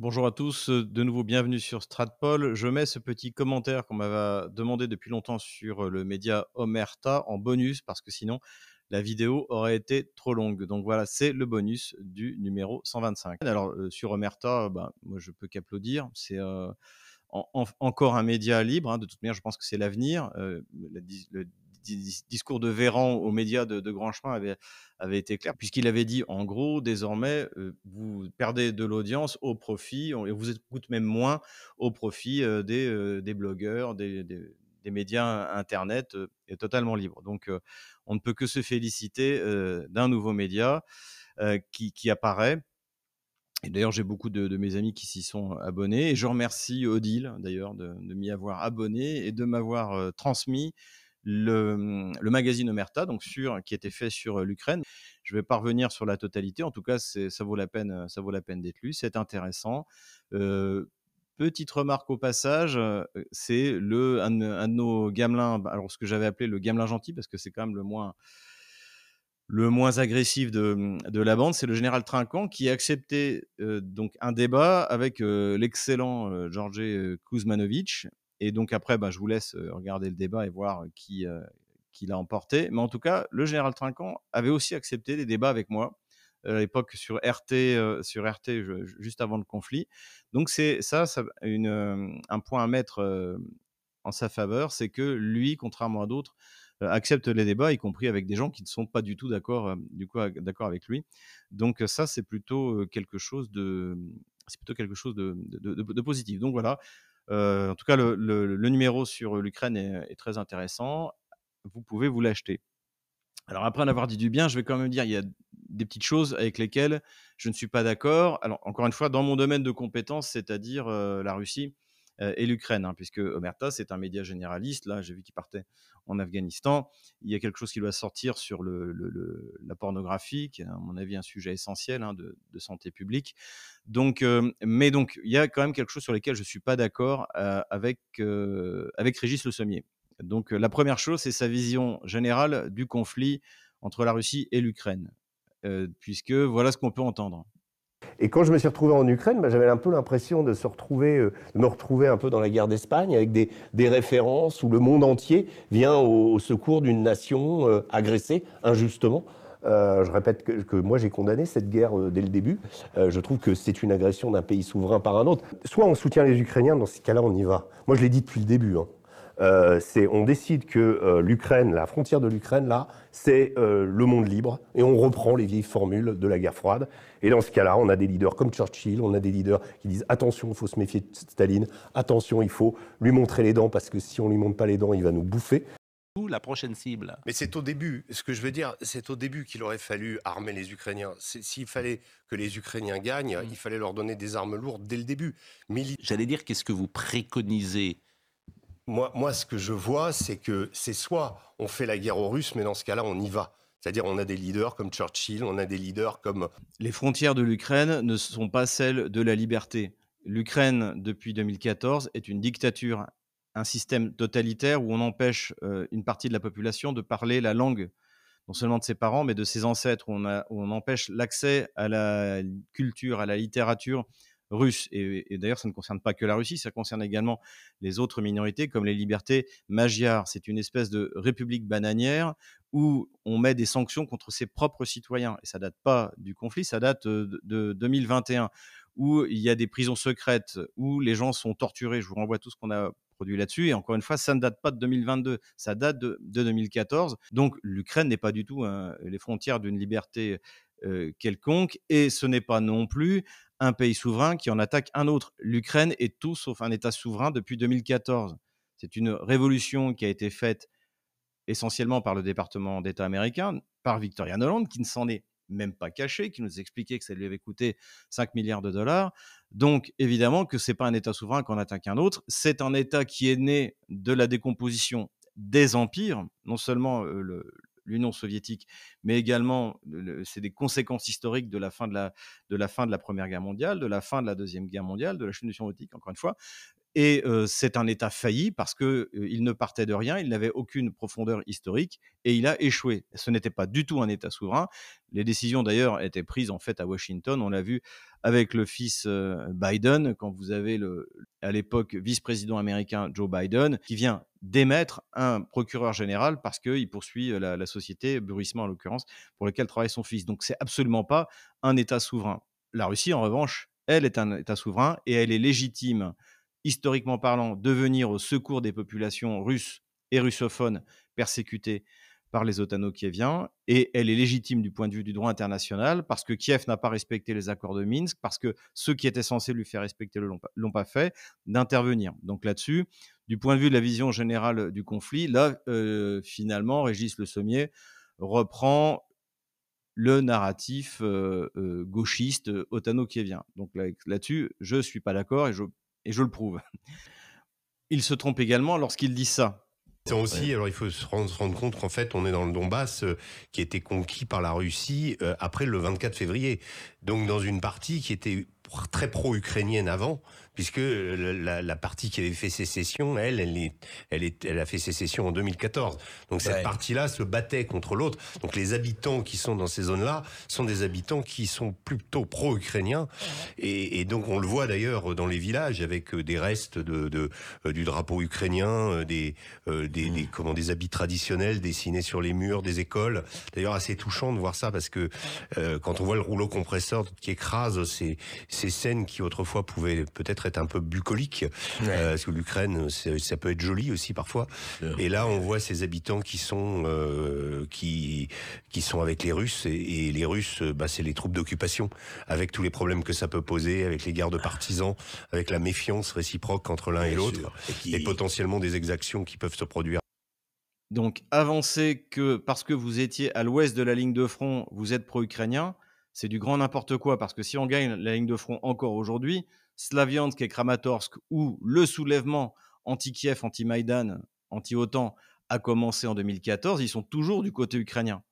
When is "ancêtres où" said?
219.64-220.14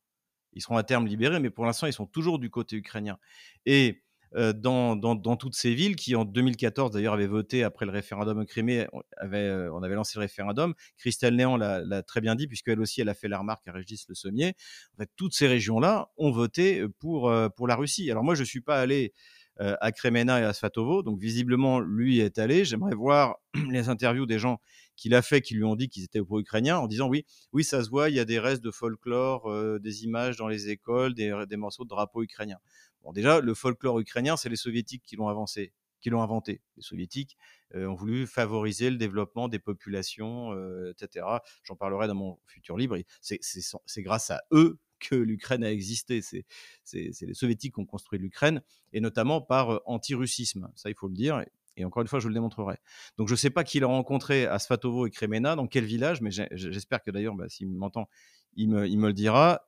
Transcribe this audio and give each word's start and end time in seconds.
Ils 0.53 0.61
seront 0.61 0.77
à 0.77 0.83
terme 0.83 1.07
libérés, 1.07 1.41
mais 1.41 1.49
pour 1.49 1.65
l'instant, 1.65 1.87
ils 1.87 1.95
sont 1.95 2.05
toujours 2.05 2.39
du 2.39 2.51
côté 2.51 2.77
ukrainien. 2.77 3.19
Et 3.65 4.03
euh, 4.35 4.53
dans, 4.53 5.37
toutes 5.37 5.55
ces 5.55 5.75
villes 5.75 5.97
qui, 5.97 6.15
en 6.15 6.25
2014, 6.25 6.91
d'ailleurs, 6.91 7.15
avaient 7.15 7.27
voté 7.27 7.63
après 7.63 7.87
le 7.87 7.93
référendum 7.93 8.45
Crimée, 8.47 8.87
on 8.93 9.03
avait, 9.17 9.39
euh, 9.39 9.95
lancé 9.95 10.19
le 10.19 10.23
référendum. 10.23 10.75
Christelle 10.97 11.37
Néant 11.37 11.57
l'a 11.57 12.03
très 12.03 12.21
bien 12.21 12.35
dit, 12.35 12.47
puisqu'elle 12.47 12.81
aussi, 12.81 13.01
elle 13.01 13.09
a 13.09 13.15
fait 13.15 13.29
la 13.29 13.39
remarque 13.39 13.67
à 13.69 13.73
Régis 13.73 14.07
Le 14.09 14.15
Sommier. 14.15 14.55
En 14.95 15.03
fait, 15.03 15.11
toutes 15.17 15.35
ces 15.35 15.47
régions-là 15.47 16.11
ont 16.17 16.31
voté 16.31 16.85
pour, 16.99 17.31
euh, 17.31 17.49
pour 17.49 17.67
la 17.67 17.77
Russie. 17.77 18.11
Alors 18.11 18.25
moi, 18.25 18.35
je 18.35 18.41
ne 18.41 18.47
suis 18.47 18.61
pas 18.61 18.81
allé 18.81 19.13
à 19.61 19.91
Kremena 19.91 20.39
et 20.39 20.45
à 20.45 20.53
Sfatovo. 20.53 21.03
Donc 21.03 21.19
visiblement, 21.19 21.81
lui 21.81 22.21
est 22.21 22.39
allé. 22.39 22.65
J'aimerais 22.65 22.95
voir 22.95 23.39
les 23.73 23.89
interviews 23.89 24.25
des 24.25 24.39
gens 24.39 24.61
qu'il 24.99 25.15
a 25.15 25.23
fait, 25.23 25.41
qui 25.41 25.55
lui 25.55 25.65
ont 25.65 25.77
dit 25.77 25.89
qu'ils 25.89 26.05
étaient 26.05 26.23
pro-ukrainiens, 26.23 26.79
en 26.79 26.89
disant 26.89 27.09
oui, 27.09 27.25
oui, 27.53 27.65
ça 27.65 27.83
se 27.83 27.89
voit, 27.89 28.11
il 28.11 28.17
y 28.17 28.21
a 28.21 28.25
des 28.25 28.39
restes 28.39 28.63
de 28.63 28.71
folklore, 28.71 29.51
euh, 29.51 29.79
des 29.79 30.05
images 30.05 30.37
dans 30.37 30.49
les 30.49 30.69
écoles, 30.69 31.15
des, 31.15 31.57
morceaux 31.57 31.85
de 31.85 31.89
drapeaux 31.89 32.23
ukrainiens. 32.23 32.59
Bon, 33.03 33.13
déjà, 33.13 33.41
le 33.41 33.55
folklore 33.55 34.01
ukrainien, 34.01 34.37
c'est 34.37 34.49
les 34.49 34.57
soviétiques 34.57 35.03
qui 35.05 35.17
l'ont 35.17 35.29
avancé 35.29 35.73
qui 36.01 36.11
l'ont 36.11 36.23
inventé. 36.23 36.63
Les 36.77 36.83
soviétiques 36.85 37.37
euh, 37.75 37.87
ont 37.87 37.97
voulu 37.97 38.29
favoriser 38.29 38.89
le 38.89 38.99
développement 38.99 39.49
des 39.49 39.59
populations, 39.59 40.53
etc. 40.91 41.27
J'en 41.65 41.75
parlerai 41.75 42.07
dans 42.07 42.15
mon 42.15 42.39
futur 42.47 42.77
livre. 42.77 42.97
C'est 43.21 44.03
grâce 44.03 44.31
à 44.31 44.43
eux 44.53 44.79
que 44.99 45.15
l'Ukraine 45.15 45.65
a 45.65 45.73
existé. 45.73 46.23
C'est 46.23 46.45
les 46.93 47.35
soviétiques 47.35 47.75
qui 47.75 47.81
ont 47.81 47.87
construit 47.87 48.19
l'Ukraine, 48.19 48.63
et 48.93 49.01
notamment 49.01 49.41
par 49.41 49.71
euh, 49.71 49.79
anti-russisme. 49.87 50.71
Ça, 50.75 50.91
il 50.91 50.95
faut 50.95 51.09
le 51.09 51.15
dire. 51.15 51.45
Et 51.79 51.85
encore 51.85 52.03
une 52.03 52.09
fois, 52.09 52.19
je 52.19 52.29
le 52.29 52.35
démontrerai. 52.35 52.77
Donc, 53.17 53.29
je 53.29 53.33
ne 53.33 53.37
sais 53.37 53.51
pas 53.51 53.65
qui 53.65 53.81
l'a 53.81 53.87
rencontré 53.87 54.47
à 54.47 54.59
Svatovo 54.59 55.07
et 55.07 55.11
Kremena, 55.11 55.57
dans 55.57 55.67
quel 55.67 55.85
village, 55.85 56.21
mais 56.21 56.31
j'espère 56.31 57.03
que 57.03 57.11
d'ailleurs, 57.11 57.35
bah, 57.35 57.49
s'il 57.49 57.71
m'entend, 57.71 58.09
il 58.57 58.69
me, 58.69 59.07
le 59.07 59.13
dira. 59.13 59.63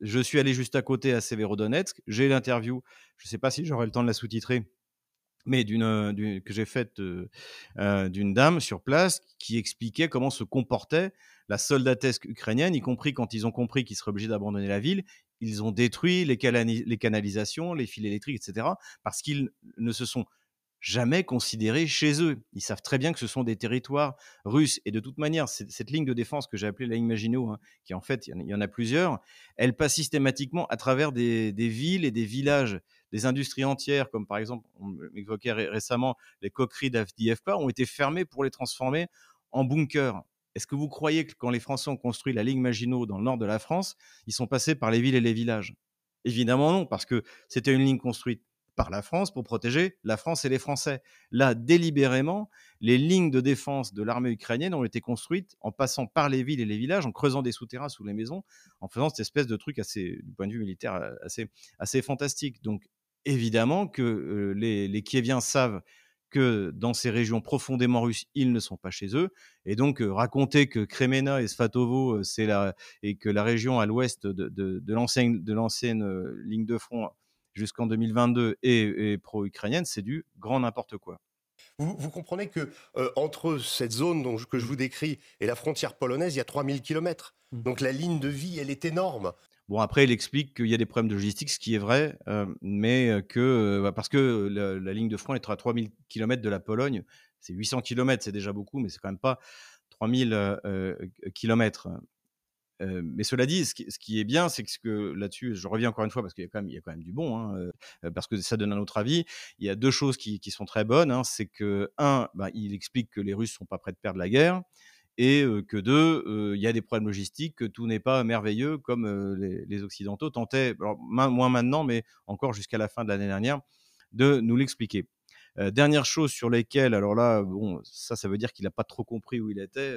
Je 0.00 0.18
suis 0.18 0.40
allé 0.40 0.54
juste 0.54 0.74
à 0.74 0.82
côté 0.82 1.12
à 1.12 1.20
Severodonetsk. 1.20 2.02
J'ai 2.06 2.28
l'interview. 2.28 2.82
Je 3.18 3.26
ne 3.26 3.30
sais 3.30 3.38
pas 3.38 3.50
si 3.50 3.64
j'aurai 3.64 3.86
le 3.86 3.92
temps 3.92 4.02
de 4.02 4.08
la 4.08 4.14
sous-titrer 4.14 4.64
mais 5.46 5.64
d'une, 5.64 6.42
que 6.42 6.54
j'ai 6.54 6.64
faite 6.64 6.98
euh, 7.00 8.08
d'une 8.08 8.32
dame 8.32 8.60
sur 8.60 8.80
place 8.80 9.20
qui 9.38 9.58
expliquait 9.58 10.08
comment 10.08 10.30
se 10.30 10.42
comportait 10.42 11.12
la 11.48 11.58
soldatesque 11.58 12.24
ukrainienne, 12.24 12.74
y 12.74 12.80
compris 12.80 13.12
quand 13.12 13.34
ils 13.34 13.46
ont 13.46 13.52
compris 13.52 13.84
qu'ils 13.84 13.96
seraient 13.96 14.10
obligés 14.10 14.28
d'abandonner 14.28 14.68
la 14.68 14.80
ville. 14.80 15.04
Ils 15.40 15.62
ont 15.62 15.72
détruit 15.72 16.24
les, 16.24 16.38
les 16.64 16.96
canalisations, 16.96 17.74
les 17.74 17.86
fils 17.86 18.06
électriques, 18.06 18.36
etc., 18.36 18.68
parce 19.02 19.20
qu'ils 19.20 19.50
ne 19.76 19.92
se 19.92 20.06
sont 20.06 20.24
jamais 20.84 21.24
considérés 21.24 21.86
chez 21.86 22.22
eux. 22.22 22.42
Ils 22.52 22.60
savent 22.60 22.82
très 22.82 22.98
bien 22.98 23.14
que 23.14 23.18
ce 23.18 23.26
sont 23.26 23.42
des 23.42 23.56
territoires 23.56 24.16
russes. 24.44 24.80
Et 24.84 24.90
de 24.90 25.00
toute 25.00 25.16
manière, 25.16 25.48
cette 25.48 25.90
ligne 25.90 26.04
de 26.04 26.12
défense 26.12 26.46
que 26.46 26.58
j'ai 26.58 26.66
appelée 26.66 26.86
la 26.86 26.96
ligne 26.96 27.06
Maginot, 27.06 27.48
hein, 27.48 27.58
qui 27.84 27.94
en 27.94 28.02
fait, 28.02 28.26
il 28.26 28.46
y 28.46 28.54
en 28.54 28.60
a 28.60 28.68
plusieurs, 28.68 29.18
elle 29.56 29.74
passe 29.74 29.94
systématiquement 29.94 30.66
à 30.66 30.76
travers 30.76 31.10
des, 31.10 31.52
villes 31.56 32.04
et 32.04 32.10
des 32.10 32.26
villages, 32.26 32.78
des 33.12 33.24
industries 33.24 33.64
entières, 33.64 34.10
comme 34.10 34.26
par 34.26 34.36
exemple, 34.36 34.68
on 34.78 34.94
évoquait 35.14 35.52
récemment, 35.52 36.18
les 36.42 36.50
coqueries 36.50 36.90
d'Avdiivka, 36.90 37.56
ont 37.56 37.70
été 37.70 37.86
fermées 37.86 38.26
pour 38.26 38.44
les 38.44 38.50
transformer 38.50 39.06
en 39.52 39.64
bunkers. 39.64 40.20
Est-ce 40.54 40.66
que 40.66 40.74
vous 40.74 40.88
croyez 40.88 41.24
que 41.24 41.32
quand 41.32 41.48
les 41.48 41.60
Français 41.60 41.88
ont 41.88 41.96
construit 41.96 42.34
la 42.34 42.42
ligne 42.42 42.60
Maginot 42.60 43.06
dans 43.06 43.16
le 43.16 43.24
nord 43.24 43.38
de 43.38 43.46
la 43.46 43.58
France, 43.58 43.96
ils 44.26 44.34
sont 44.34 44.46
passés 44.46 44.74
par 44.74 44.90
les 44.90 45.00
villes 45.00 45.14
et 45.14 45.22
les 45.22 45.32
villages? 45.32 45.74
Évidemment 46.26 46.72
non, 46.72 46.84
parce 46.84 47.06
que 47.06 47.22
c'était 47.48 47.72
une 47.72 47.84
ligne 47.84 47.98
construite 47.98 48.42
par 48.74 48.90
la 48.90 49.02
France 49.02 49.32
pour 49.32 49.44
protéger 49.44 49.96
la 50.04 50.16
France 50.16 50.44
et 50.44 50.48
les 50.48 50.58
Français. 50.58 51.02
Là, 51.30 51.54
délibérément, 51.54 52.50
les 52.80 52.98
lignes 52.98 53.30
de 53.30 53.40
défense 53.40 53.94
de 53.94 54.02
l'armée 54.02 54.30
ukrainienne 54.30 54.74
ont 54.74 54.84
été 54.84 55.00
construites 55.00 55.56
en 55.60 55.72
passant 55.72 56.06
par 56.06 56.28
les 56.28 56.42
villes 56.42 56.60
et 56.60 56.64
les 56.64 56.78
villages, 56.78 57.06
en 57.06 57.12
creusant 57.12 57.42
des 57.42 57.52
souterrains 57.52 57.88
sous 57.88 58.04
les 58.04 58.14
maisons, 58.14 58.42
en 58.80 58.88
faisant 58.88 59.08
cette 59.08 59.20
espèce 59.20 59.46
de 59.46 59.56
truc 59.56 59.78
assez, 59.78 60.20
du 60.22 60.32
point 60.32 60.46
de 60.46 60.52
vue 60.52 60.58
militaire, 60.58 60.94
euh, 60.94 61.14
assez, 61.22 61.50
assez 61.78 62.02
fantastique. 62.02 62.62
Donc, 62.62 62.84
évidemment 63.24 63.86
que 63.86 64.02
euh, 64.02 64.52
les, 64.54 65.02
Kieviens 65.02 65.40
savent 65.40 65.80
que 66.30 66.72
dans 66.74 66.94
ces 66.94 67.10
régions 67.10 67.40
profondément 67.40 68.02
russes, 68.02 68.26
ils 68.34 68.52
ne 68.52 68.58
sont 68.58 68.76
pas 68.76 68.90
chez 68.90 69.14
eux. 69.14 69.30
Et 69.66 69.76
donc, 69.76 70.02
euh, 70.02 70.12
raconter 70.12 70.68
que 70.68 70.80
Kremena 70.84 71.40
et 71.40 71.46
Svatovo, 71.46 72.24
c'est 72.24 72.46
la, 72.46 72.74
et 73.04 73.16
que 73.16 73.28
la 73.28 73.44
région 73.44 73.78
à 73.78 73.86
l'ouest 73.86 74.26
de 74.26 74.92
l'ancienne 74.92 75.44
ligne 76.44 76.66
de 76.66 76.76
front 76.76 77.08
jusqu'en 77.54 77.86
2022 77.86 78.56
et, 78.62 79.18
pro-ukrainienne, 79.22 79.84
c'est 79.84 80.02
du 80.02 80.26
grand 80.38 80.60
n'importe 80.60 80.98
quoi. 80.98 81.20
Vous, 81.78 82.10
comprenez 82.10 82.48
que 82.48 82.70
euh, 82.96 83.10
entre 83.16 83.58
cette 83.58 83.90
zone 83.90 84.22
dont 84.22 84.36
que 84.36 84.58
je 84.58 84.66
vous 84.66 84.76
décris 84.76 85.18
et 85.40 85.46
la 85.46 85.56
frontière 85.56 85.96
polonaise, 85.96 86.34
il 86.34 86.38
y 86.38 86.40
a 86.40 86.44
3000 86.44 86.82
km. 86.82 87.34
Mmh. 87.50 87.62
Donc 87.62 87.80
la 87.80 87.90
ligne 87.90 88.20
de 88.20 88.28
vie, 88.28 88.58
elle 88.60 88.70
est 88.70 88.84
énorme. 88.84 89.32
Bon, 89.68 89.80
après, 89.80 90.04
il 90.04 90.12
explique 90.12 90.54
qu'il 90.54 90.66
y 90.66 90.74
a 90.74 90.76
des 90.76 90.86
problèmes 90.86 91.08
de 91.08 91.14
logistique, 91.14 91.50
ce 91.50 91.58
qui 91.58 91.74
est 91.74 91.78
vrai, 91.78 92.18
euh, 92.28 92.46
mais 92.60 93.08
euh, 93.08 93.22
que 93.22 93.40
euh, 93.40 93.82
bah, 93.82 93.92
parce 93.92 94.08
que 94.08 94.48
la, 94.50 94.78
la 94.78 94.92
ligne 94.92 95.08
de 95.08 95.16
front 95.16 95.34
est 95.34 95.48
à 95.48 95.56
3000 95.56 95.90
km 96.08 96.42
de 96.42 96.48
la 96.48 96.60
Pologne, 96.60 97.02
c'est 97.40 97.54
800 97.54 97.80
km, 97.82 98.22
c'est 98.22 98.32
déjà 98.32 98.52
beaucoup, 98.52 98.78
mais 98.78 98.88
c'est 98.88 98.98
quand 98.98 99.08
même 99.08 99.18
pas 99.18 99.38
3000 99.90 100.32
euh, 100.32 100.56
euh, 100.64 100.96
km. 101.34 101.88
Mais 102.80 103.24
cela 103.24 103.46
dit, 103.46 103.64
ce 103.64 103.74
qui, 103.74 104.20
est 104.20 104.24
bien, 104.24 104.48
c'est 104.48 104.64
que, 104.64 105.12
là-dessus, 105.12 105.54
je 105.54 105.68
reviens 105.68 105.90
encore 105.90 106.04
une 106.04 106.10
fois 106.10 106.22
parce 106.22 106.34
qu'il 106.34 106.44
y 106.44 106.46
a 106.46 106.50
quand 106.50 106.62
même, 106.62 107.02
du 107.02 107.12
bon, 107.12 107.38
hein, 107.38 107.70
parce 108.14 108.26
que 108.26 108.36
ça 108.36 108.56
donne 108.56 108.72
un 108.72 108.78
autre 108.78 108.96
avis. 108.96 109.24
Il 109.58 109.66
y 109.66 109.70
a 109.70 109.74
deux 109.74 109.90
choses 109.90 110.16
qui, 110.16 110.40
sont 110.50 110.64
très 110.64 110.84
bonnes. 110.84 111.10
Hein, 111.10 111.24
c'est 111.24 111.46
que 111.46 111.90
un, 111.98 112.28
bah, 112.34 112.48
il 112.54 112.74
explique 112.74 113.10
que 113.10 113.20
les 113.20 113.34
Russes 113.34 113.52
sont 113.52 113.64
pas 113.64 113.78
prêts 113.78 113.92
de 113.92 113.96
perdre 113.96 114.18
la 114.18 114.28
guerre, 114.28 114.62
et 115.16 115.46
que 115.68 115.76
deux, 115.76 116.54
il 116.56 116.60
y 116.60 116.66
a 116.66 116.72
des 116.72 116.82
problèmes 116.82 117.06
logistiques, 117.06 117.56
que 117.56 117.64
tout 117.64 117.86
n'est 117.86 118.00
pas 118.00 118.24
merveilleux 118.24 118.78
comme 118.78 119.36
les, 119.36 119.82
Occidentaux 119.82 120.30
tentaient, 120.30 120.74
moins 120.78 121.48
maintenant, 121.48 121.84
mais 121.84 122.04
encore 122.26 122.52
jusqu'à 122.52 122.78
la 122.78 122.88
fin 122.88 123.04
de 123.04 123.08
l'année 123.08 123.28
dernière, 123.28 123.60
de 124.12 124.40
nous 124.40 124.56
l'expliquer. 124.56 125.06
Dernière 125.56 126.04
chose 126.04 126.32
sur 126.32 126.50
lesquelles, 126.50 126.94
alors 126.94 127.14
là, 127.14 127.42
bon, 127.42 127.80
ça, 127.84 128.16
ça 128.16 128.28
veut 128.28 128.38
dire 128.38 128.52
qu'il 128.52 128.64
n'a 128.64 128.72
pas 128.72 128.82
trop 128.82 129.04
compris 129.04 129.40
où 129.40 129.50
il 129.50 129.60
était. 129.60 129.96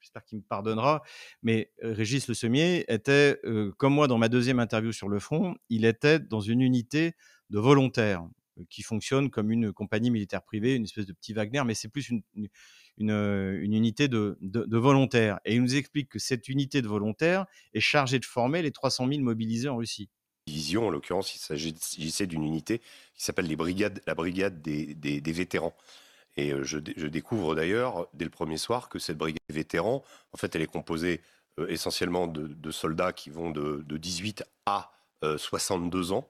J'espère 0.00 0.24
qu'il 0.24 0.38
me 0.38 0.42
pardonnera. 0.42 1.02
Mais 1.42 1.70
euh, 1.84 1.92
Régis 1.92 2.26
Le 2.28 2.34
Sommier 2.34 2.84
était, 2.92 3.38
euh, 3.44 3.72
comme 3.78 3.94
moi 3.94 4.08
dans 4.08 4.18
ma 4.18 4.28
deuxième 4.28 4.58
interview 4.58 4.92
sur 4.92 5.08
le 5.08 5.18
front, 5.18 5.54
il 5.68 5.84
était 5.84 6.18
dans 6.18 6.40
une 6.40 6.60
unité 6.62 7.12
de 7.50 7.58
volontaires 7.58 8.22
euh, 8.58 8.64
qui 8.70 8.82
fonctionne 8.82 9.30
comme 9.30 9.50
une 9.50 9.72
compagnie 9.72 10.10
militaire 10.10 10.42
privée, 10.42 10.74
une 10.74 10.84
espèce 10.84 11.06
de 11.06 11.12
petit 11.12 11.32
Wagner, 11.34 11.62
mais 11.64 11.74
c'est 11.74 11.88
plus 11.88 12.08
une, 12.08 12.22
une, 12.98 13.72
unité 13.74 14.08
de 14.08 14.36
volontaires. 14.78 15.38
Et 15.44 15.54
il 15.54 15.62
nous 15.62 15.76
explique 15.76 16.08
que 16.10 16.18
cette 16.18 16.48
unité 16.48 16.82
de 16.82 16.88
volontaires 16.88 17.46
est 17.74 17.80
chargée 17.80 18.18
de 18.18 18.24
former 18.24 18.62
les 18.62 18.72
300 18.72 19.08
000 19.08 19.20
mobilisés 19.22 19.68
en 19.68 19.76
Russie. 19.76 20.08
division. 20.46 20.86
En 20.86 20.90
l'occurrence, 20.90 21.34
il 21.34 21.38
s'agissait 21.38 22.26
d'une 22.26 22.42
unité 22.44 22.80
qui 23.14 23.24
s'appelle 23.24 23.46
les 23.46 23.56
brigades, 23.56 24.02
la 24.06 24.14
brigade 24.14 24.60
des, 24.62 24.94
des- 24.94 25.20
des 25.20 25.32
vétérans. 25.32 25.74
Et 26.40 26.52
euh, 26.52 26.64
je, 26.64 26.78
dé- 26.78 26.94
je 26.96 27.06
découvre 27.06 27.54
d'ailleurs, 27.54 28.08
dès 28.14 28.24
le 28.24 28.30
premier 28.30 28.56
soir, 28.58 28.88
que 28.88 28.98
cette 28.98 29.18
brigade 29.18 29.40
des 29.48 29.54
vétérans, 29.54 30.02
en 30.32 30.36
fait, 30.36 30.54
elle 30.54 30.62
est 30.62 30.66
composée 30.66 31.20
euh, 31.58 31.66
essentiellement 31.68 32.26
de, 32.26 32.70
soldats 32.70 33.12
qui 33.12 33.30
vont 33.30 33.50
de, 33.50 33.84
de 33.86 33.96
18 33.96 34.44
à 34.66 34.92
euh, 35.24 35.36
62 35.38 36.12
ans 36.12 36.28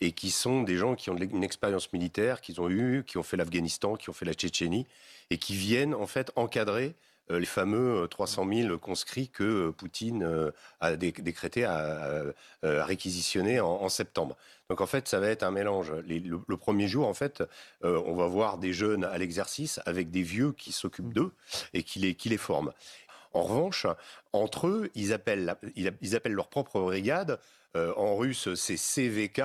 et 0.00 0.12
qui 0.12 0.30
sont 0.30 0.62
des 0.62 0.76
gens 0.76 0.94
qui 0.94 1.10
ont 1.10 1.16
une 1.16 1.42
expérience 1.42 1.92
militaire, 1.92 2.40
qu'ils 2.40 2.60
ont 2.60 2.68
eu, 2.70 3.02
qui 3.04 3.18
ont 3.18 3.22
fait 3.22 3.36
l'Afghanistan, 3.36 3.96
qui 3.96 4.10
ont 4.10 4.12
fait 4.12 4.24
la 4.24 4.34
Tchétchénie 4.34 4.86
et 5.30 5.38
qui 5.38 5.54
viennent 5.56 5.94
en 5.94 6.06
fait 6.06 6.30
encadrer 6.36 6.86
euh, 6.86 6.94
les 7.28 7.46
fameux 7.46 8.04
euh, 8.04 8.06
300 8.06 8.46
000 8.52 8.78
conscrits 8.78 9.28
que 9.28 9.42
euh, 9.68 9.72
Poutine 9.72 10.22
euh, 10.22 10.50
a 10.80 10.96
dé- 10.96 11.12
décrété 11.12 11.64
à, 11.64 11.74
à- 11.76 12.22
euh, 12.64 12.84
réquisitionner 12.84 13.60
en, 13.60 13.68
en 13.68 13.88
septembre. 13.88 14.36
Donc 14.70 14.80
en 14.80 14.86
fait, 14.86 15.06
ça 15.08 15.20
va 15.20 15.28
être 15.28 15.42
un 15.42 15.50
mélange. 15.50 15.92
Les- 16.06 16.20
le, 16.20 16.40
le 16.46 16.56
premier 16.56 16.88
jour, 16.88 17.06
en 17.06 17.14
fait, 17.14 17.42
euh, 17.84 18.02
on 18.06 18.14
va 18.14 18.26
voir 18.26 18.58
des 18.58 18.72
jeunes 18.72 19.04
à 19.04 19.16
l'exercice 19.18 19.80
avec 19.86 20.10
des 20.10 20.22
vieux 20.22 20.52
qui 20.52 20.72
s'occupent 20.72 21.12
d'eux 21.12 21.32
et 21.74 21.82
qui 21.82 21.98
les, 21.98 22.14
qui 22.14 22.28
les 22.28 22.36
forment. 22.38 22.72
En 23.32 23.42
revanche, 23.42 23.86
entre 24.32 24.66
eux, 24.68 24.90
ils 24.94 25.12
appellent, 25.12 25.56
ils 25.74 26.16
appellent 26.16 26.32
leur 26.32 26.48
propre 26.48 26.80
brigade. 26.80 27.38
euh, 27.76 27.92
en 27.96 28.16
russe, 28.16 28.48
c'est 28.54 28.78
CVK, 28.78 29.42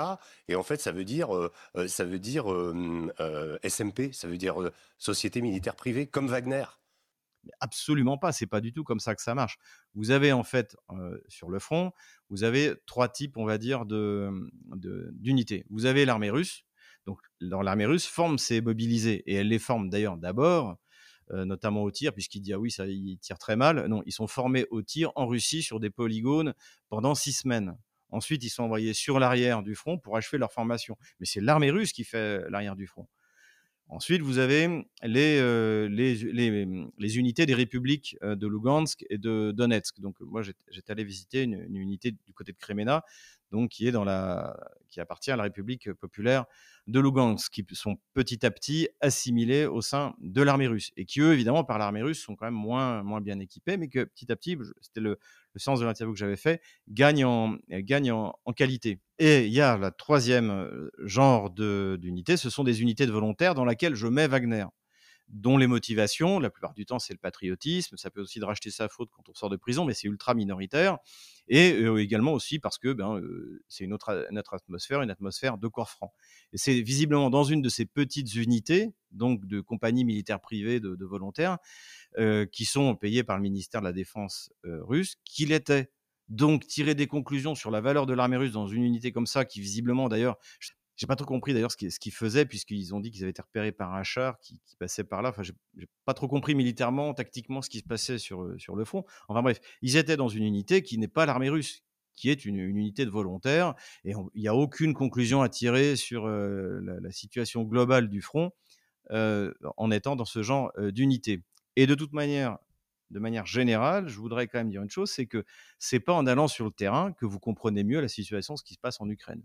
et 0.48 0.56
en 0.56 0.64
fait, 0.64 0.80
ça 0.80 0.94
veut 0.94 1.04
dire, 1.04 1.36
euh, 1.36 1.52
euh, 1.76 1.88
ça 1.90 2.06
veut 2.06 2.20
dire 2.20 2.50
euh, 2.50 3.12
euh, 3.20 3.58
SMP, 3.64 4.14
ça 4.14 4.30
veut 4.30 4.38
dire 4.38 4.62
euh, 4.62 4.72
Société 4.98 5.42
militaire 5.42 5.76
privée, 5.76 6.08
comme 6.08 6.28
Wagner. 6.30 6.64
Absolument 7.60 8.18
pas, 8.18 8.32
c'est 8.32 8.46
pas 8.48 8.62
du 8.62 8.72
tout 8.72 8.84
comme 8.84 9.00
ça 9.00 9.16
que 9.16 9.22
ça 9.22 9.34
marche. 9.34 9.58
Vous 9.96 10.12
avez 10.12 10.32
en 10.32 10.44
fait 10.44 10.76
sur 11.28 11.50
le 11.50 11.60
front, 11.60 11.92
vous 12.30 12.44
avez 12.44 12.74
trois 12.86 13.10
types, 13.10 13.38
on 13.38 13.46
va 13.46 13.58
dire, 13.58 13.86
de- 13.86 14.32
d'unités. 15.14 15.66
Vous 15.70 15.86
avez 15.86 16.06
l'armée 16.06 16.30
russe, 16.30 16.64
donc 17.06 17.20
l'armée 17.40 17.86
russe 17.86 18.06
forme 18.06 18.38
ses 18.38 18.62
mobilisés 18.62 19.24
et 19.26 19.36
elle 19.36 19.48
les 19.48 19.60
forme 19.60 19.90
d'ailleurs 19.90 20.18
d'abord, 20.18 20.78
notamment 21.32 21.84
au 21.84 21.92
tir, 21.92 22.14
puisqu'il 22.14 22.42
dit 22.42 22.54
ah 22.54 22.60
oui 22.60 22.72
ça 22.72 22.86
ils 22.88 23.18
tirent 23.20 23.40
très 23.40 23.56
mal. 23.56 23.88
Non, 23.88 24.04
ils 24.06 24.12
sont 24.12 24.28
formés 24.28 24.66
au 24.70 24.82
tir 24.82 25.12
en 25.16 25.26
Russie 25.28 25.64
sur 25.64 25.80
des 25.80 25.90
polygones 25.90 26.54
pendant 26.90 27.16
six 27.16 27.32
semaines. 27.34 27.76
Ensuite, 28.10 28.44
ils 28.44 28.50
sont 28.50 28.64
envoyés 28.64 28.94
sur 28.94 29.20
l'arrière 29.20 29.64
du 29.64 29.74
front 29.74 29.98
pour 29.98 30.18
achever 30.18 30.38
leur 30.38 30.52
formation. 30.52 30.98
Mais 31.22 31.26
c'est 31.26 31.40
l'armée 31.40 31.72
russe 31.72 31.94
qui 31.94 32.04
fait 32.04 32.42
l'arrière 32.50 32.76
du 32.76 32.86
front. 32.86 33.08
Ensuite, 33.92 34.22
vous 34.22 34.38
avez 34.38 34.86
les, 35.04 35.38
euh, 35.42 35.90
les, 35.90 37.18
unités 37.18 37.46
des 37.46 37.54
républiques 37.54 38.18
de 38.22 38.48
Lugansk 38.48 39.06
et 39.10 39.18
de 39.18 39.52
Donetsk. 39.52 40.00
Donc, 40.00 40.16
moi, 40.22 40.42
j'étais 40.42 40.64
j'étais 40.72 40.92
allé 40.94 41.04
visiter 41.04 41.44
une, 41.44 41.62
une 41.62 41.76
unité 41.76 42.12
du 42.12 42.34
côté 42.34 42.54
de 42.54 42.58
Kremena, 42.58 43.04
donc 43.52 43.70
qui 43.70 43.88
est 43.88 43.94
appartient 45.00 45.32
à 45.32 45.36
la 45.36 45.44
République 45.44 45.92
populaire 45.94 46.46
de 46.88 47.00
Lugansk, 47.00 47.52
qui 47.52 47.66
sont 47.74 47.98
petit 48.14 48.46
à 48.46 48.52
petit 48.52 48.90
assimilés 49.00 49.66
au 49.66 49.82
sein 49.82 50.14
de 50.20 50.42
l'armée 50.42 50.68
russe 50.68 50.92
et 50.98 51.06
qui, 51.06 51.22
eux, 51.22 51.34
évidemment, 51.34 51.64
par 51.64 51.78
l'armée 51.78 52.02
russe, 52.02 52.24
sont 52.24 52.36
quand 52.36 52.46
même 52.46 52.54
moins, 52.54 53.04
moins 53.04 53.22
bien 53.22 53.40
équipés, 53.40 53.78
mais 53.78 53.88
que 53.88 54.04
petit 54.04 54.32
à 54.32 54.36
petit, 54.36 54.58
c'était 54.82 55.00
le, 55.00 55.18
sens 55.58 55.80
de 55.80 55.86
l'interview 55.86 56.14
que 56.14 56.20
j'avais 56.20 56.38
fait, 56.38 56.62
gagnent 56.90 57.26
en, 57.26 57.58
en, 58.46 58.54
qualité. 58.54 59.00
Et 59.20 59.46
il 59.46 59.54
y 59.54 59.62
a 59.62 59.78
la 59.78 59.92
troisième 59.92 60.50
euh, 60.50 60.90
genre 61.04 61.52
d'unité, 61.52 62.38
ce 62.38 62.50
sont 62.50 62.64
des 62.64 62.82
unités 62.82 63.06
de 63.06 63.12
volontaires 63.12 63.54
dans 63.54 63.66
laquelle 63.66 63.96
je 63.96 64.08
mets 64.08 64.28
Wagner 64.28 64.66
dont 65.32 65.58
les 65.58 65.68
motivations, 65.68 66.40
la 66.40 66.50
plupart 66.50 66.74
du 66.74 66.86
temps, 66.86 67.00
c'est 67.00 67.14
le 67.14 67.20
patriotisme. 67.20 67.98
Ça 67.98 68.10
peut 68.10 68.22
aussi 68.22 68.40
de 68.40 68.46
racheter 68.46 68.70
sa 68.70 68.90
faute 68.90 69.10
quand 69.12 69.28
on 69.30 69.34
sort 69.34 69.50
de 69.50 69.56
prison, 69.56 69.86
mais 69.86 69.94
c'est 69.94 70.08
ultra 70.08 70.34
minoritaire. 70.34 70.98
Et 71.48 71.74
euh, 71.74 71.98
également 71.98 72.34
aussi 72.34 72.60
parce 72.60 72.78
que 72.78 72.94
ben, 72.94 73.18
euh, 73.18 73.64
c'est 73.68 73.84
une 73.86 73.94
autre, 73.94 74.10
atmosphère, 74.52 75.02
une 75.02 75.12
atmosphère 75.12 75.58
de 75.58 75.68
corps 75.68 75.90
franc. 75.90 76.14
Et 76.54 76.58
c'est 76.58 76.82
visiblement 76.82 77.30
dans 77.30 77.44
une 77.44 77.62
de 77.62 77.70
ces 77.70 77.86
petites 77.86 78.36
unités, 78.36 78.92
donc 79.12 79.46
de 79.46 79.62
compagnies 79.62 80.06
militaires 80.06 80.42
privées 80.42 80.80
de, 80.80 81.06
volontaires, 81.06 81.58
euh, 82.18 82.46
qui 82.46 82.66
sont 82.66 82.96
payées 82.96 83.24
par 83.24 83.38
le 83.38 83.44
ministère 83.44 83.82
de 83.82 83.88
la 83.88 83.94
Défense 83.94 84.52
russe, 84.64 85.18
qu'il 85.24 85.52
était. 85.52 85.92
Donc, 86.30 86.66
tirer 86.66 86.96
des 86.96 87.08
conclusions 87.08 87.56
sur 87.56 87.72
la 87.72 87.82
valeur 87.82 88.06
de 88.06 88.14
l'armée 88.14 88.38
russe 88.38 88.54
dans 88.54 88.68
une 88.68 88.84
unité 88.84 89.12
comme 89.12 89.28
ça, 89.28 89.44
qui 89.44 89.60
visiblement 89.60 90.08
d'ailleurs, 90.08 90.38
j'ai 91.02 91.08
pas 91.08 91.16
trop 91.16 91.26
compris 91.26 91.56
d'ailleurs 91.56 91.72
ce 91.72 91.78
qu'ils 91.78 92.12
faisaient, 92.12 92.46
puisqu'ils 92.46 92.94
ont 92.94 93.00
dit 93.00 93.10
qu'ils 93.10 93.24
avaient 93.24 93.32
été 93.32 93.42
repérés 93.42 93.72
par 93.72 93.96
un 93.96 94.04
char 94.04 94.40
qui, 94.40 94.62
passait 94.78 95.04
par 95.04 95.24
là. 95.24 95.30
Enfin, 95.30 95.42
j'ai 95.42 95.56
pas 96.06 96.14
trop 96.14 96.28
compris 96.28 96.54
militairement, 96.54 97.16
tactiquement, 97.16 97.64
ce 97.64 97.72
qui 97.72 97.80
se 97.80 97.84
passait 97.84 98.20
sur, 98.20 98.44
euh, 98.44 98.56
sur 98.60 98.76
le 98.76 98.86
front. 98.86 99.04
Enfin 99.28 99.42
bref, 99.42 99.60
ils 99.82 99.98
étaient 99.98 100.16
dans 100.16 100.28
une 100.28 100.44
unité 100.44 100.84
qui 100.84 101.00
n'est 101.00 101.08
pas 101.08 101.26
l'armée 101.26 101.50
russe, 101.50 101.84
qui 102.14 102.30
est 102.30 102.46
une, 102.46 102.58
unité 102.58 103.04
de 103.04 103.10
volontaires, 103.10 103.74
et 104.06 104.14
il 104.36 104.42
n'y 104.42 104.48
a 104.48 104.54
aucune 104.54 104.94
conclusion 104.94 105.42
à 105.42 105.50
tirer 105.50 105.96
sur 105.96 106.28
euh, 106.28 106.80
la, 107.02 107.12
situation 107.12 107.64
globale 107.64 108.08
du 108.08 108.22
front 108.22 108.52
euh, 109.10 109.52
en 109.78 109.90
étant 109.90 110.16
dans 110.16 110.26
ce 110.26 110.44
genre 110.44 110.72
d'unité. 110.78 111.42
Et 111.78 111.88
de 111.88 111.96
toute 111.96 112.14
manière, 112.14 112.60
de 113.10 113.18
manière 113.18 113.48
générale, 113.48 114.08
je 114.08 114.20
voudrais 114.20 114.48
quand 114.48 114.60
même 114.60 114.70
dire 114.70 114.84
une 114.84 114.92
chose, 114.92 115.10
c'est 115.10 115.26
que 115.26 115.46
c'est 115.80 116.00
pas 116.00 116.14
en 116.14 116.28
allant 116.28 116.48
sur 116.48 116.66
le 116.66 116.72
terrain 116.72 117.12
que 117.14 117.26
vous 117.26 117.40
comprenez 117.40 117.84
mieux 117.84 118.02
la 118.02 118.08
situation, 118.08 118.56
ce 118.56 118.64
qui 118.64 118.76
se 118.76 118.80
passe 118.80 119.02
en 119.02 119.10
Ukraine 119.10 119.42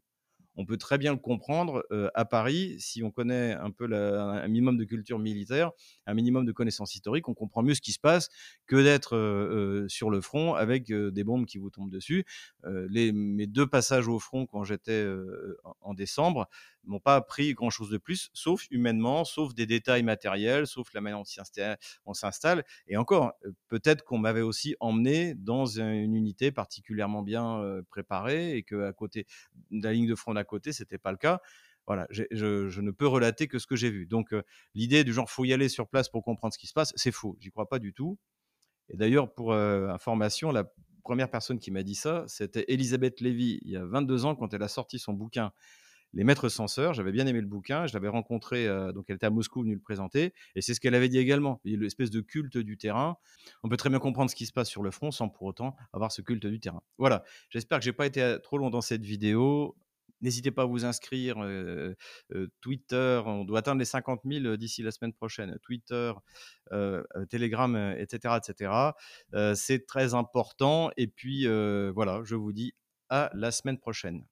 on 0.56 0.64
peut 0.66 0.76
très 0.76 0.98
bien 0.98 1.12
le 1.12 1.18
comprendre 1.18 1.84
à 2.14 2.24
Paris 2.24 2.76
si 2.78 3.02
on 3.02 3.10
connaît 3.10 3.52
un 3.54 3.70
peu 3.70 3.86
la- 3.86 4.22
un 4.44 4.48
minimum 4.48 4.76
de 4.76 4.84
culture 4.84 5.18
militaire, 5.18 5.70
un 6.06 6.14
minimum 6.14 6.44
de 6.46 6.52
connaissances 6.52 6.94
historiques, 6.94 7.28
on 7.28 7.34
comprend 7.34 7.62
mieux 7.62 7.74
ce 7.74 7.80
qui 7.80 7.92
se 7.92 8.00
passe 8.00 8.28
que 8.66 8.76
d'être 8.76 9.86
sur 9.88 10.10
le 10.10 10.20
front 10.20 10.54
avec 10.54 10.92
des 10.92 11.24
bombes 11.24 11.46
qui 11.46 11.58
vous 11.58 11.70
tombent 11.70 11.90
dessus. 11.90 12.24
Les, 12.64 13.12
mes 13.12 13.46
deux 13.46 13.66
passages 13.66 14.08
au 14.08 14.18
front 14.18 14.46
quand 14.46 14.64
j'étais 14.64 15.06
en 15.80 15.94
décembre 15.94 16.48
m'ont 16.86 17.00
pas 17.00 17.16
appris 17.16 17.54
grand 17.54 17.70
chose 17.70 17.90
de 17.90 17.98
plus, 17.98 18.30
sauf 18.32 18.66
humainement, 18.70 19.24
sauf 19.24 19.54
des 19.54 19.66
détails 19.66 20.02
matériels, 20.02 20.66
sauf 20.66 20.92
la 20.94 21.00
manière 21.00 21.18
dont 21.18 21.22
on 21.22 21.24
s'insta- 21.24 21.76
on 22.04 22.14
s'installe. 22.14 22.64
Et 22.86 22.96
encore, 22.96 23.32
peut-être 23.68 24.04
qu'on 24.04 24.18
m'avait 24.18 24.40
aussi 24.42 24.76
emmené 24.80 25.34
dans 25.34 25.80
un- 25.80 25.92
une 25.92 26.14
unité 26.14 26.52
particulièrement 26.52 27.22
bien 27.22 27.62
préparée 27.90 28.56
et 28.56 28.62
que 28.62 28.84
à 28.84 28.92
côté 28.92 29.26
de 29.70 29.82
la 29.84 29.92
ligne 29.92 30.06
de 30.08 30.14
front 30.14 30.34
d'à 30.34 30.44
côté, 30.44 30.72
c'était 30.72 30.98
pas 30.98 31.12
le 31.12 31.18
cas. 31.18 31.40
Voilà, 31.86 32.06
je, 32.10 32.80
ne 32.80 32.90
peux 32.90 33.06
relater 33.06 33.46
que 33.46 33.58
ce 33.58 33.66
que 33.66 33.76
j'ai 33.76 33.90
vu. 33.90 34.06
Donc, 34.06 34.34
l'idée 34.74 35.04
du 35.04 35.12
genre 35.12 35.30
faut 35.30 35.44
y 35.44 35.52
aller 35.52 35.68
sur 35.68 35.88
place 35.88 36.08
pour 36.08 36.24
comprendre 36.24 36.52
ce 36.52 36.58
qui 36.58 36.66
se 36.66 36.72
passe, 36.72 36.92
c'est 36.96 37.12
faux. 37.12 37.36
J'y 37.40 37.50
crois 37.50 37.68
pas 37.68 37.78
du 37.78 37.92
tout. 37.92 38.18
Et 38.88 38.96
d'ailleurs, 38.96 39.32
pour 39.34 39.54
information, 39.54 40.52
la 40.52 40.64
première 41.02 41.30
personne 41.30 41.58
qui 41.58 41.70
m'a 41.70 41.82
dit 41.82 41.94
ça, 41.94 42.24
c'était 42.28 42.64
Elisabeth 42.68 43.20
Lévy, 43.20 43.58
il 43.62 43.70
y 43.70 43.76
a 43.76 43.84
22 43.84 44.24
ans, 44.24 44.34
quand 44.36 44.52
elle 44.54 44.62
a 44.62 44.68
sorti 44.68 44.98
son 44.98 45.12
bouquin 45.12 45.52
Les 46.16 46.24
Maîtres 46.24 46.48
Censeurs. 46.48 46.94
J'avais 46.94 47.12
bien 47.12 47.26
aimé 47.26 47.42
le 47.42 47.46
bouquin, 47.46 47.86
je 47.86 47.92
l'avais 47.92 48.08
rencontré, 48.08 48.66
euh, 48.66 48.90
donc 48.90 49.04
elle 49.08 49.16
était 49.16 49.26
à 49.26 49.30
Moscou 49.30 49.60
venue 49.60 49.74
le 49.74 49.80
présenter, 49.80 50.32
et 50.54 50.62
c'est 50.62 50.72
ce 50.72 50.80
qu'elle 50.80 50.94
avait 50.94 51.10
dit 51.10 51.18
également. 51.18 51.60
L'espèce 51.62 52.10
de 52.10 52.22
culte 52.22 52.56
du 52.56 52.78
terrain. 52.78 53.18
On 53.62 53.68
peut 53.68 53.76
très 53.76 53.90
bien 53.90 53.98
comprendre 53.98 54.30
ce 54.30 54.34
qui 54.34 54.46
se 54.46 54.52
passe 54.52 54.70
sur 54.70 54.82
le 54.82 54.90
front 54.90 55.10
sans 55.10 55.28
pour 55.28 55.42
autant 55.42 55.76
avoir 55.92 56.10
ce 56.10 56.22
culte 56.22 56.46
du 56.46 56.58
terrain. 56.58 56.80
Voilà, 56.96 57.22
j'espère 57.50 57.78
que 57.80 57.84
j'ai 57.84 57.92
pas 57.92 58.06
été 58.06 58.22
euh, 58.22 58.38
trop 58.38 58.56
long 58.56 58.70
dans 58.70 58.80
cette 58.80 59.04
vidéo. 59.04 59.76
N'hésitez 60.22 60.50
pas 60.50 60.62
à 60.62 60.64
vous 60.64 60.86
inscrire. 60.86 61.36
euh, 61.42 61.94
Twitter, 62.62 63.20
on 63.26 63.44
doit 63.44 63.58
atteindre 63.58 63.80
les 63.80 63.84
50 63.84 64.22
000 64.24 64.56
d'ici 64.56 64.82
la 64.82 64.92
semaine 64.92 65.12
prochaine. 65.12 65.58
Twitter, 65.60 66.14
Telegram, 67.28 67.94
etc. 67.98 68.38
etc. 68.38 68.72
C'est 69.54 69.86
très 69.86 70.14
important. 70.14 70.90
Et 70.96 71.06
puis, 71.06 71.46
voilà, 71.92 72.22
je 72.24 72.34
vous 72.34 72.54
dis 72.54 72.72
à 73.10 73.30
la 73.34 73.50
semaine 73.50 73.76
prochaine. 73.76 74.24